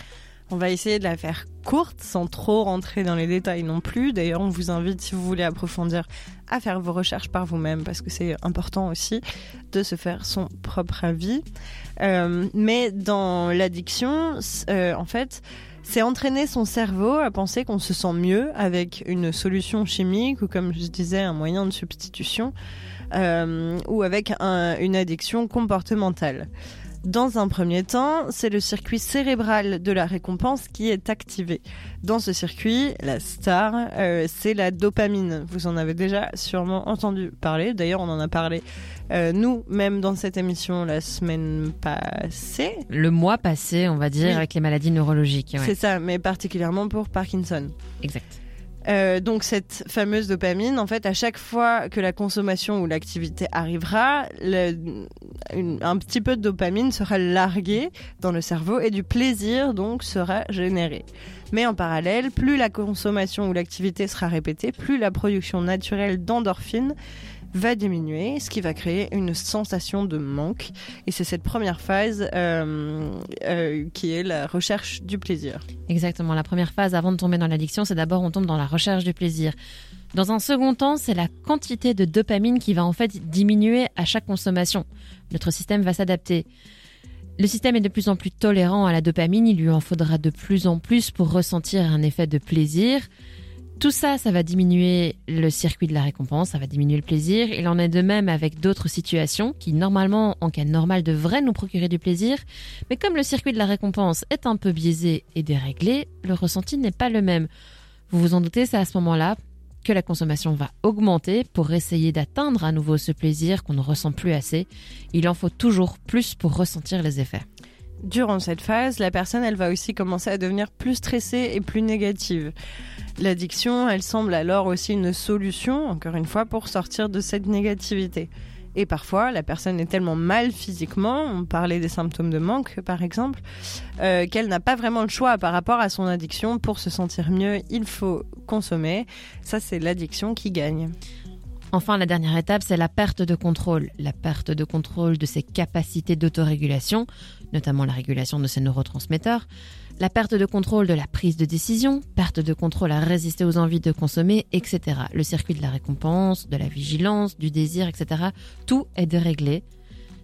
[0.54, 4.14] On va essayer de la faire courte sans trop rentrer dans les détails non plus.
[4.14, 6.08] D'ailleurs, on vous invite, si vous voulez approfondir,
[6.48, 9.20] à faire vos recherches par vous-même parce que c'est important aussi
[9.72, 11.42] de se faire son propre avis.
[12.02, 14.38] Euh, mais dans l'addiction,
[14.70, 15.42] euh, en fait,
[15.82, 20.48] c'est entraîner son cerveau à penser qu'on se sent mieux avec une solution chimique ou
[20.48, 22.54] comme je disais un moyen de substitution
[23.16, 26.48] euh, ou avec un, une addiction comportementale.
[27.04, 31.60] Dans un premier temps, c'est le circuit cérébral de la récompense qui est activé.
[32.02, 35.44] Dans ce circuit, la star, euh, c'est la dopamine.
[35.50, 37.74] Vous en avez déjà sûrement entendu parler.
[37.74, 38.64] D'ailleurs, on en a parlé
[39.12, 42.72] euh, nous, même dans cette émission la semaine passée.
[42.90, 44.34] Le mois passé, on va dire, Oui.
[44.34, 45.52] avec les maladies neurologiques.
[45.60, 45.66] ouais.
[45.66, 47.68] C'est ça, mais particulièrement pour Parkinson.
[48.02, 48.40] Exact.
[48.88, 53.48] Euh, donc cette fameuse dopamine, en fait, à chaque fois que la consommation ou l'activité
[53.52, 55.08] arrivera, le-
[55.82, 60.44] un petit peu de dopamine sera largué dans le cerveau et du plaisir donc sera
[60.50, 61.06] généré.
[61.52, 66.96] Mais en parallèle, plus la consommation ou l'activité sera répétée, plus la production naturelle d'endorphine
[67.54, 70.72] va diminuer, ce qui va créer une sensation de manque.
[71.08, 73.12] Et c'est cette première phase euh,
[73.44, 75.66] euh, qui est la recherche du plaisir.
[75.90, 76.34] Exactement.
[76.34, 79.04] La première phase avant de tomber dans l'addiction, c'est d'abord on tombe dans la recherche
[79.04, 79.54] du plaisir.
[80.16, 84.06] Dans un second temps, c'est la quantité de dopamine qui va en fait diminuer à
[84.06, 84.86] chaque consommation.
[85.32, 86.46] Notre système va s'adapter.
[87.40, 90.20] Le système est de plus en plus tolérant à la dopamine, il lui en faudra
[90.20, 93.02] de plus en plus pour ressentir un effet de plaisir.
[93.80, 97.50] Tout ça, ça va diminuer le circuit de la récompense, ça va diminuer le plaisir.
[97.50, 101.52] Il en est de même avec d'autres situations qui, normalement, en cas normal, devraient nous
[101.52, 102.38] procurer du plaisir.
[102.90, 106.78] Mais comme le circuit de la récompense est un peu biaisé et déréglé, le ressenti
[106.78, 107.48] n'est pas le même.
[108.10, 109.36] Vous vous en doutez, c'est à ce moment-là
[109.84, 114.14] que la consommation va augmenter pour essayer d'atteindre à nouveau ce plaisir qu'on ne ressent
[114.14, 114.66] plus assez.
[115.12, 117.42] Il en faut toujours plus pour ressentir les effets.
[118.04, 121.82] Durant cette phase, la personne, elle va aussi commencer à devenir plus stressée et plus
[121.82, 122.52] négative.
[123.20, 128.30] L'addiction, elle semble alors aussi une solution, encore une fois, pour sortir de cette négativité.
[128.76, 133.04] Et parfois, la personne est tellement mal physiquement, on parlait des symptômes de manque par
[133.04, 133.40] exemple,
[134.02, 136.58] euh, qu'elle n'a pas vraiment le choix par rapport à son addiction.
[136.58, 139.06] Pour se sentir mieux, il faut consommer.
[139.44, 140.90] Ça, c'est l'addiction qui gagne.
[141.72, 143.90] Enfin, la dernière étape, c'est la perte de contrôle.
[143.98, 147.08] La perte de contrôle de ses capacités d'autorégulation,
[147.54, 149.48] notamment la régulation de ses neurotransmetteurs.
[150.00, 153.58] La perte de contrôle de la prise de décision, perte de contrôle à résister aux
[153.58, 154.82] envies de consommer, etc.
[155.14, 158.30] Le circuit de la récompense, de la vigilance, du désir, etc.
[158.66, 159.64] Tout est déréglé.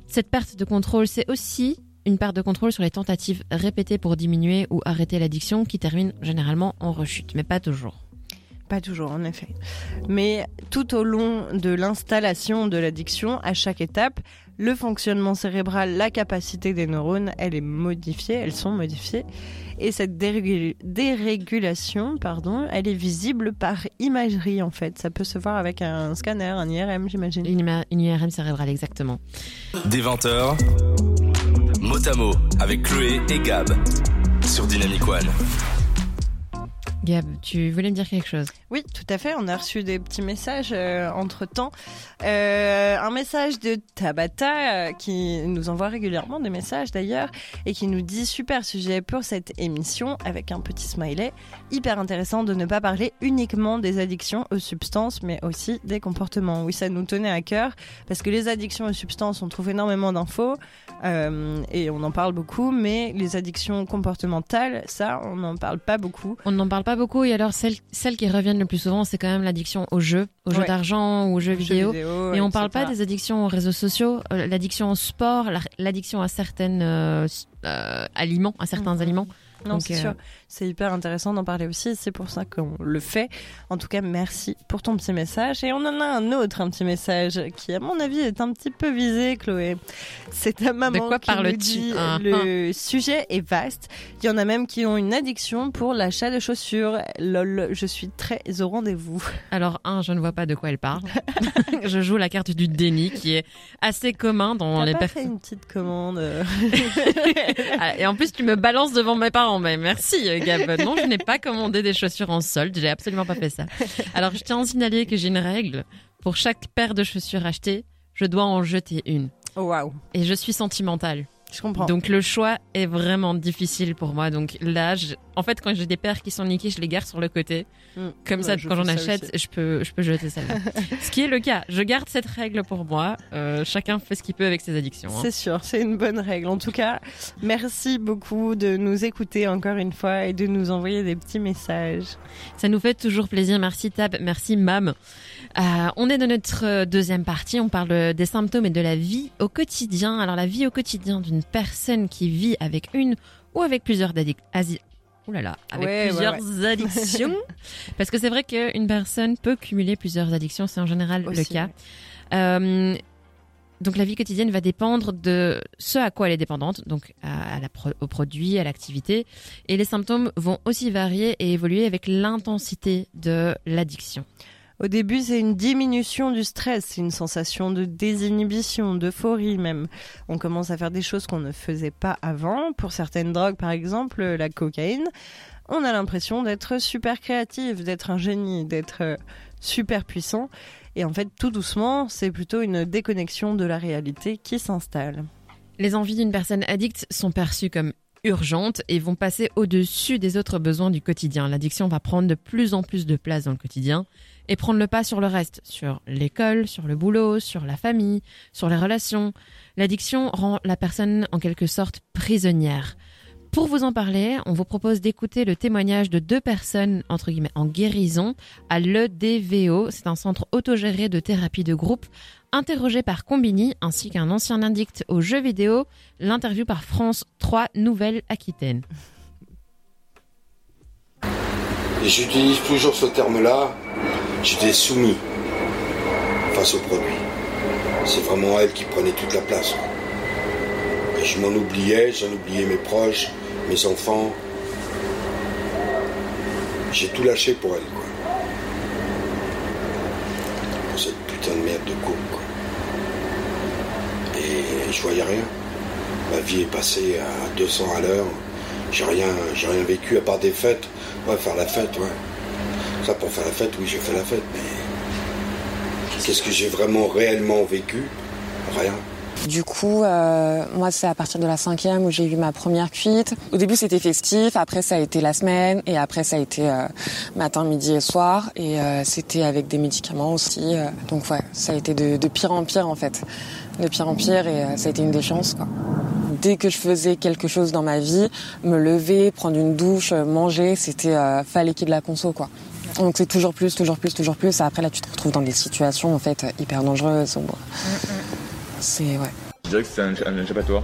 [0.08, 4.16] Cette perte de contrôle, c'est aussi une perte de contrôle sur les tentatives répétées pour
[4.16, 8.06] diminuer ou arrêter l'addiction qui termine généralement en rechute, mais pas toujours.
[8.70, 9.48] Pas toujours, en effet.
[10.08, 14.20] Mais tout au long de l'installation de l'addiction, à chaque étape,
[14.60, 19.24] le fonctionnement cérébral, la capacité des neurones, elle est modifiée, elles sont modifiées.
[19.80, 25.00] Et cette dérégul- dérégulation, pardon, elle est visible par imagerie, en fait.
[25.00, 27.46] Ça peut se voir avec un scanner, un IRM, j'imagine.
[27.46, 29.20] Une, ima- une IRM cérébrale, exactement.
[29.86, 30.58] Des 20h,
[31.82, 33.70] mot à mot avec Chloé et Gab
[34.46, 35.79] sur Dynamic One.
[37.04, 39.34] Gab, tu voulais me dire quelque chose Oui, tout à fait.
[39.38, 41.72] On a reçu des petits messages entre temps.
[42.22, 47.30] un message de Tabata euh, qui nous envoie régulièrement des messages d'ailleurs
[47.66, 51.34] et qui nous dit super sujet pour cette émission avec un petit smiley.
[51.72, 56.64] Hyper intéressant de ne pas parler uniquement des addictions aux substances mais aussi des comportements.
[56.64, 57.76] Oui, ça nous tenait à cœur
[58.08, 60.56] parce que les addictions aux substances, on trouve énormément d'infos
[61.04, 65.98] euh, et on en parle beaucoup, mais les addictions comportementales, ça, on n'en parle pas
[65.98, 66.38] beaucoup.
[66.46, 69.18] On n'en parle pas beaucoup et alors celles, celles qui reviennent le plus souvent, c'est
[69.18, 70.66] quand même l'addiction aux jeux, aux jeux Ouais.
[70.68, 71.94] d'argent ou aux jeux vidéo.
[72.34, 76.22] Et on parle pas des addictions aux réseaux sociaux, euh, l'addiction au sport, la- l'addiction
[76.22, 77.28] à certaines euh,
[77.66, 79.02] euh, aliments, à certains Mhm.
[79.02, 79.28] aliments.
[79.66, 80.14] Non, c'est euh, sûr.
[80.48, 81.96] C'est hyper intéressant d'en parler aussi.
[81.96, 83.30] C'est pour ça qu'on le fait.
[83.70, 85.64] En tout cas, merci pour ton petit message.
[85.64, 88.52] Et on en a un autre, un petit message qui, à mon avis, est un
[88.54, 89.78] petit peu visé, Chloé.
[90.32, 93.90] C'est ta maman quoi qui nous dit Ah, le sujet est vaste.
[94.22, 97.00] Il y en a même qui ont une addiction pour l'achat de chaussures.
[97.20, 99.24] Lol, je suis très au rendez-vous.
[99.52, 101.02] Alors, un, je ne vois pas de quoi elle parle.
[101.84, 103.46] je joue la carte du déni qui est
[103.82, 105.32] assez commun dans les pas fait personnes.
[105.34, 106.44] une petite commande euh,
[107.80, 109.49] Ah, Et en plus, tu me balances devant mes parents.
[109.58, 110.70] Mais merci, euh, Gab.
[110.86, 112.78] Non, je n'ai pas commandé des chaussures en solde.
[112.78, 113.66] J'ai absolument pas fait ça.
[114.14, 115.86] Alors, je tiens à signaler que j'ai une règle.
[116.22, 119.30] Pour chaque paire de chaussures achetées, je dois en jeter une.
[119.56, 119.94] Oh, Waouh.
[120.14, 121.26] Et je suis sentimentale.
[121.52, 121.86] Je comprends.
[121.86, 124.30] Donc le choix est vraiment difficile pour moi.
[124.30, 127.06] Donc là, je- en fait, quand j'ai des paires qui sont niquées, je les garde
[127.08, 127.66] sur le côté.
[127.98, 128.10] Mm.
[128.28, 129.32] Comme Ouais, ça, je quand j'en ça achète, aussi.
[129.44, 130.56] je peux, je peux jeter celle-là.
[131.02, 131.64] Ce qui est le cas.
[131.68, 133.18] Je garde cette règle pour moi.
[133.34, 135.10] Euh, chacun fait ce qu'il peut avec ses addictions.
[135.10, 135.20] hein.
[135.24, 136.48] C'est sûr, c'est une bonne règle.
[136.48, 137.00] En tout cas,
[137.42, 142.06] merci beaucoup de nous écouter encore une fois et de nous envoyer des petits messages.
[142.58, 143.58] Ça nous fait toujours plaisir.
[143.60, 144.94] Merci Tab, merci Mam.
[145.58, 145.62] Euh,
[145.98, 147.60] on est dans notre euh, deuxième partie.
[147.60, 150.20] On parle des symptômes et de la vie au quotidien.
[150.20, 153.16] Alors la vie au quotidien d'une personne qui vit avec une
[153.56, 154.44] ou avec plusieurs addictions.
[155.28, 156.34] Ouh là là, avec Ouais, ouais, plusieurs
[156.72, 157.36] addictions.
[157.98, 160.66] Parce que c'est vrai qu'une personne peut cumuler plusieurs addictions.
[160.68, 161.70] C'est en général le cas.
[162.34, 162.96] Euh,
[163.82, 167.56] donc la vie quotidienne va dépendre de ce à quoi elle est dépendante, donc à,
[167.56, 169.26] à la pro- au produit, à l'activité,
[169.70, 174.26] et les symptômes vont aussi varier et évoluer avec l'intensité de l'addiction.
[174.82, 179.88] Au début, c'est une diminution du stress, c'est une sensation de désinhibition, d'euphorie même.
[180.30, 182.72] On commence à faire des choses qu'on ne faisait pas avant.
[182.72, 185.04] Pour certaines drogues, par exemple, la cocaïne,
[185.68, 189.18] on a l'impression d'être super créatif, d'être un génie, d'être euh,
[189.60, 190.50] super puissant.
[190.96, 195.26] Et en fait, tout doucement, c'est plutôt une déconnexion de la réalité qui s'installe.
[195.78, 197.92] Les envies d'une personne addicte sont perçues comme
[198.24, 201.50] urgentes et vont passer au-dessus des autres besoins du quotidien.
[201.50, 204.06] L'addiction va prendre de plus en plus de place dans le quotidien
[204.50, 208.22] et prendre le pas sur le reste, sur l'école, sur le boulot, sur la famille,
[208.52, 209.32] sur les relations.
[209.78, 212.98] L'addiction rend la personne en quelque sorte prisonnière.
[213.52, 217.52] Pour vous en parler, on vous propose d'écouter le témoignage de deux personnes entre guillemets
[217.56, 218.36] en guérison
[218.70, 219.90] à l'EDVO.
[219.90, 222.06] C'est un centre autogéré de thérapie de groupe
[222.52, 225.86] interrogé par Combini ainsi qu'un ancien addict aux jeux vidéo.
[226.20, 228.82] L'interview par France 3 Nouvelle-Aquitaine.
[232.06, 233.76] J'utilise toujours ce terme-là,
[234.44, 235.18] j'étais soumis
[236.54, 237.16] face au produit.
[238.06, 239.76] C'est vraiment elle qui prenait toute la place.
[241.22, 243.28] Et je m'en oubliais, j'en oubliais mes proches,
[243.70, 244.34] mes enfants.
[246.92, 248.04] J'ai tout lâché pour elle, quoi.
[250.90, 252.42] Pour cette putain de merde de couple, quoi.
[254.40, 255.44] Et je voyais rien.
[256.32, 258.26] Ma vie est passée à 200 à l'heure.
[258.92, 260.88] J'ai rien, j'ai rien vécu à part des fêtes.
[261.28, 262.29] Ouais, faire la fête, ouais.
[263.06, 264.60] Ça, pour faire la fête, oui, j'ai fait la fête, mais.
[266.24, 268.04] Qu'est-ce que j'ai vraiment réellement vécu?
[268.78, 268.94] Rien.
[269.48, 272.92] Du coup, euh, moi, c'est à partir de la cinquième où j'ai eu ma première
[272.92, 273.34] cuite.
[273.54, 274.58] Au début, c'était festif.
[274.58, 275.82] Après, ça a été la semaine.
[275.88, 276.84] Et après, ça a été euh,
[277.38, 278.52] matin, midi et soir.
[278.58, 280.76] Et euh, c'était avec des médicaments aussi.
[280.76, 280.88] euh.
[281.08, 283.22] donc, ouais, ça a été de, de pire en pire, en fait.
[283.80, 284.46] De pire en pire.
[284.46, 285.68] Et euh, ça a été une des chances, quoi.
[286.42, 288.30] Dès que je faisais quelque chose dans ma vie,
[288.64, 292.02] me lever, prendre une douche, euh, manger, c'était euh, fallait qu'il y ait de la
[292.02, 292.50] conso, quoi.
[292.96, 294.60] Donc c'est toujours plus, toujours plus, toujours plus.
[294.62, 297.38] Après là, tu te retrouves dans des situations en fait hyper dangereuses.
[298.80, 299.30] C'est ouais.
[299.66, 300.84] Je dirais que c'est un, échappatoire.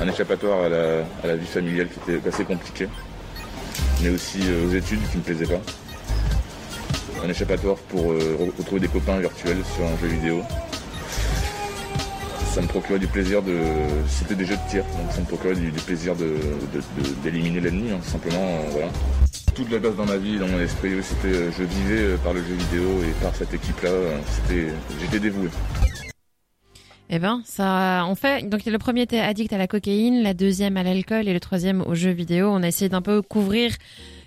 [0.00, 0.68] Un échappatoire à
[1.26, 2.88] la, vie familiale qui était assez compliquée.
[4.02, 5.60] Mais aussi euh, aux études qui ne me plaisaient pas.
[7.24, 10.42] Un échappatoire pour euh, re- retrouver des copains virtuels sur un jeu vidéo.
[12.52, 13.56] Ça me procurait du plaisir de.
[14.08, 16.14] C'était des jeux de tir, donc ça me procurait du, plaisir
[17.24, 18.36] d'éliminer l'ennemi, hein, simplement.
[18.42, 18.88] euh, voilà.
[19.54, 22.32] Toute la base dans ma vie, dans mon esprit, c'était, euh, je vivais euh, par
[22.32, 23.90] le jeu vidéo et par cette équipe-là.
[23.90, 24.68] euh, C'était,
[25.00, 25.48] j'étais dévoué.
[27.10, 28.48] Eh ben, ça, on fait.
[28.48, 31.82] Donc, le premier était addict à la cocaïne, la deuxième à l'alcool et le troisième
[31.82, 32.48] aux jeux vidéo.
[32.50, 33.72] On a essayé d'un peu couvrir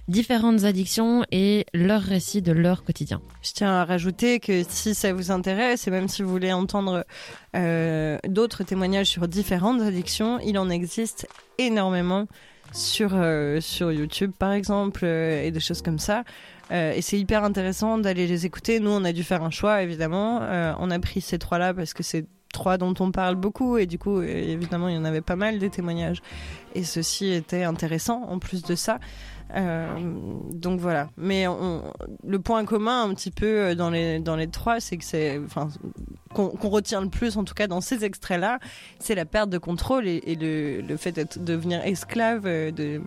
[0.07, 3.21] différentes addictions et leur récit de leur quotidien.
[3.41, 7.05] Je tiens à rajouter que si ça vous intéresse et même si vous voulez entendre
[7.55, 12.27] euh, d'autres témoignages sur différentes addictions, il en existe énormément
[12.71, 16.23] sur, euh, sur YouTube par exemple euh, et des choses comme ça.
[16.71, 18.79] Et c'est hyper intéressant d'aller les écouter.
[18.79, 20.39] Nous, on a dû faire un choix évidemment.
[20.79, 23.99] On a pris ces trois-là parce que c'est trois dont on parle beaucoup et du
[23.99, 26.21] coup évidemment il y en avait pas mal des témoignages
[26.73, 28.99] et ceci était intéressant en plus de ça
[29.53, 29.87] euh,
[30.53, 31.09] donc voilà.
[31.17, 31.45] Mais
[32.25, 35.39] le point commun un petit peu euh, dans les dans les trois, c'est que c'est,
[35.45, 35.69] enfin,
[36.33, 38.59] qu'on retient le plus en tout cas dans ces extraits-là,
[38.99, 42.99] c'est la perte de contrôle et, et le, le fait de devenir esclave euh, de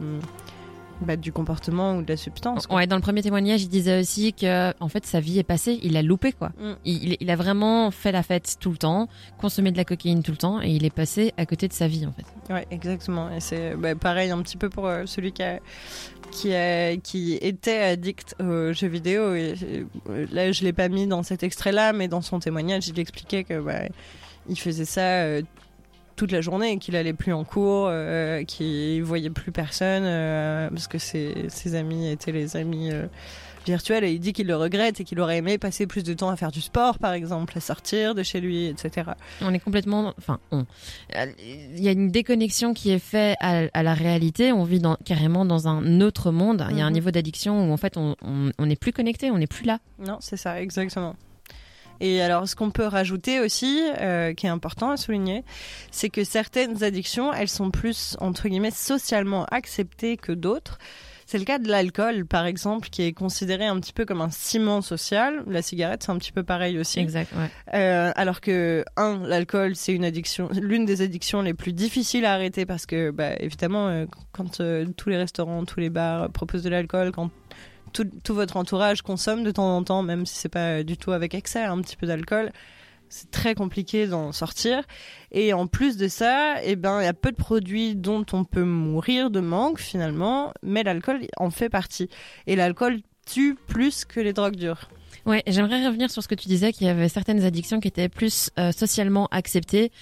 [1.00, 2.66] bah, du comportement ou de la substance.
[2.66, 2.76] quoi.
[2.76, 5.78] Ouais, dans le premier témoignage, il disait aussi que, en fait, sa vie est passée,
[5.82, 6.48] il a loupé, quoi.
[6.58, 6.72] Mm.
[6.84, 9.08] Il, il a vraiment fait la fête tout le temps,
[9.38, 11.88] consommé de la cocaïne tout le temps, et il est passé à côté de sa
[11.88, 12.52] vie, en fait.
[12.52, 13.30] Ouais, exactement.
[13.30, 15.60] Et c'est bah, pareil un petit peu pour euh, celui qui a,
[16.30, 19.34] qui a, qui était addict aux jeux vidéo.
[19.34, 19.54] Et
[20.08, 23.44] euh, là, je l'ai pas mis dans cet extrait-là, mais dans son témoignage, il expliquait
[23.44, 23.82] que bah,
[24.48, 25.42] il faisait ça euh,
[26.18, 30.88] toute la journée, qu'il allait plus en cours, euh, qu'il voyait plus personne euh, parce
[30.88, 32.90] que ses, ses amis étaient les amis.
[32.92, 33.06] euh,
[33.66, 36.30] virtuel et il dit qu'il le regrette et qu'il aurait aimé passer plus de temps
[36.30, 39.10] à faire du sport, par exemple, à sortir de chez lui, etc.
[39.42, 40.64] On est complètement, enfin, on.
[41.14, 44.52] Il y a une déconnexion qui est faite à, la réalité.
[44.52, 46.66] On vit dans, carrément dans un autre monde.
[46.70, 46.94] Il y a un mhm.
[46.94, 48.16] niveau d'addiction où en fait on
[48.58, 49.80] n'est plus connecté, on n'est plus là.
[49.98, 51.14] Non, c'est ça, exactement.
[52.00, 55.44] Et alors, ce qu'on peut rajouter aussi, euh, qui est important à souligner,
[55.90, 60.78] c'est que certaines addictions, elles sont plus, entre guillemets, socialement acceptées que d'autres.
[61.28, 64.30] C'est le cas de l'alcool, par exemple, qui est considéré un petit peu comme un
[64.30, 65.42] ciment social.
[65.46, 67.00] La cigarette, c'est un petit peu pareil aussi.
[67.00, 67.30] Exact.
[67.36, 67.50] Ouais.
[67.74, 72.32] Euh, alors que, un, l'alcool, c'est une addiction, l'une des addictions les plus difficiles à
[72.32, 76.62] arrêter parce que, bah, évidemment, euh, quand euh, tous les restaurants, tous les bars proposent
[76.62, 77.28] de l'alcool, quand
[77.92, 81.34] tout, votre entourage consomme de temps en temps, même si c'est pas du tout avec
[81.34, 82.50] excès, un petit peu d'alcool,
[83.08, 84.82] c'est très compliqué d'en sortir.
[85.32, 88.44] Et en plus de ça, eh ben, il y a peu de produits dont on
[88.44, 92.08] peut mourir de manque finalement, mais l'alcool en fait partie.
[92.46, 94.88] Et l'alcool tue plus que les drogues dures.
[95.26, 98.08] Ouais, j'aimerais revenir sur ce que tu disais, qu'il y avait certaines addictions qui étaient
[98.08, 99.92] plus euh, socialement acceptées.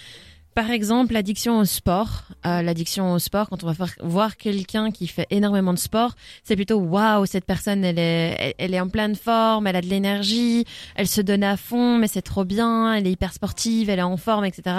[0.57, 2.23] Par exemple, l'addiction au sport.
[2.47, 6.57] Euh, l'addiction au sport, quand on va voir quelqu'un qui fait énormément de sport, c'est
[6.57, 10.65] plutôt waouh, cette personne, elle est, elle, est en pleine forme, elle a de l'énergie,
[10.95, 14.03] elle se donne à fond, mais c'est trop bien, elle est hyper sportive, elle est
[14.03, 14.77] en forme, etc.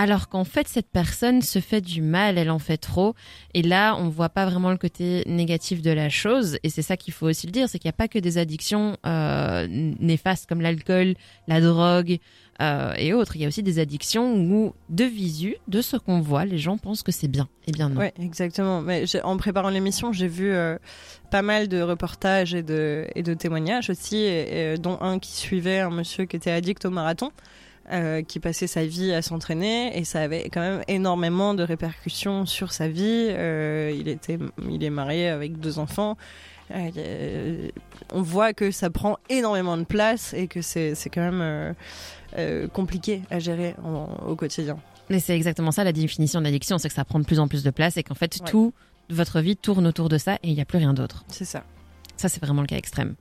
[0.00, 3.16] Alors qu'en fait, cette personne se fait du mal, elle en fait trop.
[3.52, 6.56] Et là, on voit pas vraiment le côté négatif de la chose.
[6.62, 8.38] Et c'est ça qu'il faut aussi le dire, c'est qu'il n'y a pas que des
[8.38, 11.14] addictions euh, néfastes comme l'alcool,
[11.48, 12.18] la drogue,
[12.62, 13.34] euh, et autres.
[13.34, 16.78] Il y a aussi des addictions où, de visu, de ce qu'on voit, les gens
[16.78, 17.48] pensent que c'est bien.
[17.66, 18.00] Et bien non.
[18.00, 18.80] Oui, exactement.
[18.80, 20.78] Mais en préparant l'émission, j'ai vu euh,
[21.32, 24.28] pas mal de reportages et de, et de témoignages aussi,
[24.80, 27.32] dont un qui suivait un monsieur qui était addict au marathon.
[27.90, 32.44] Euh, qui passait sa vie à s'entraîner et ça avait quand même énormément de répercussions
[32.44, 33.28] sur sa vie.
[33.30, 36.18] Euh, il était, il est marié avec deux enfants.
[36.70, 37.70] Euh,
[38.12, 41.74] on voit que ça prend énormément de place et que c'est quand même
[42.74, 43.74] compliqué à gérer
[44.26, 44.76] au quotidien.
[45.08, 47.62] Mais c'est exactement ça la définition d'addiction, c'est que ça prend de plus en plus
[47.62, 48.74] de place et qu'en fait tout
[49.08, 51.24] votre vie tourne autour de ça et il n'y a plus rien d'autre.
[51.28, 51.64] C'est ça.
[52.18, 53.14] Ça c'est vraiment le cas extrême.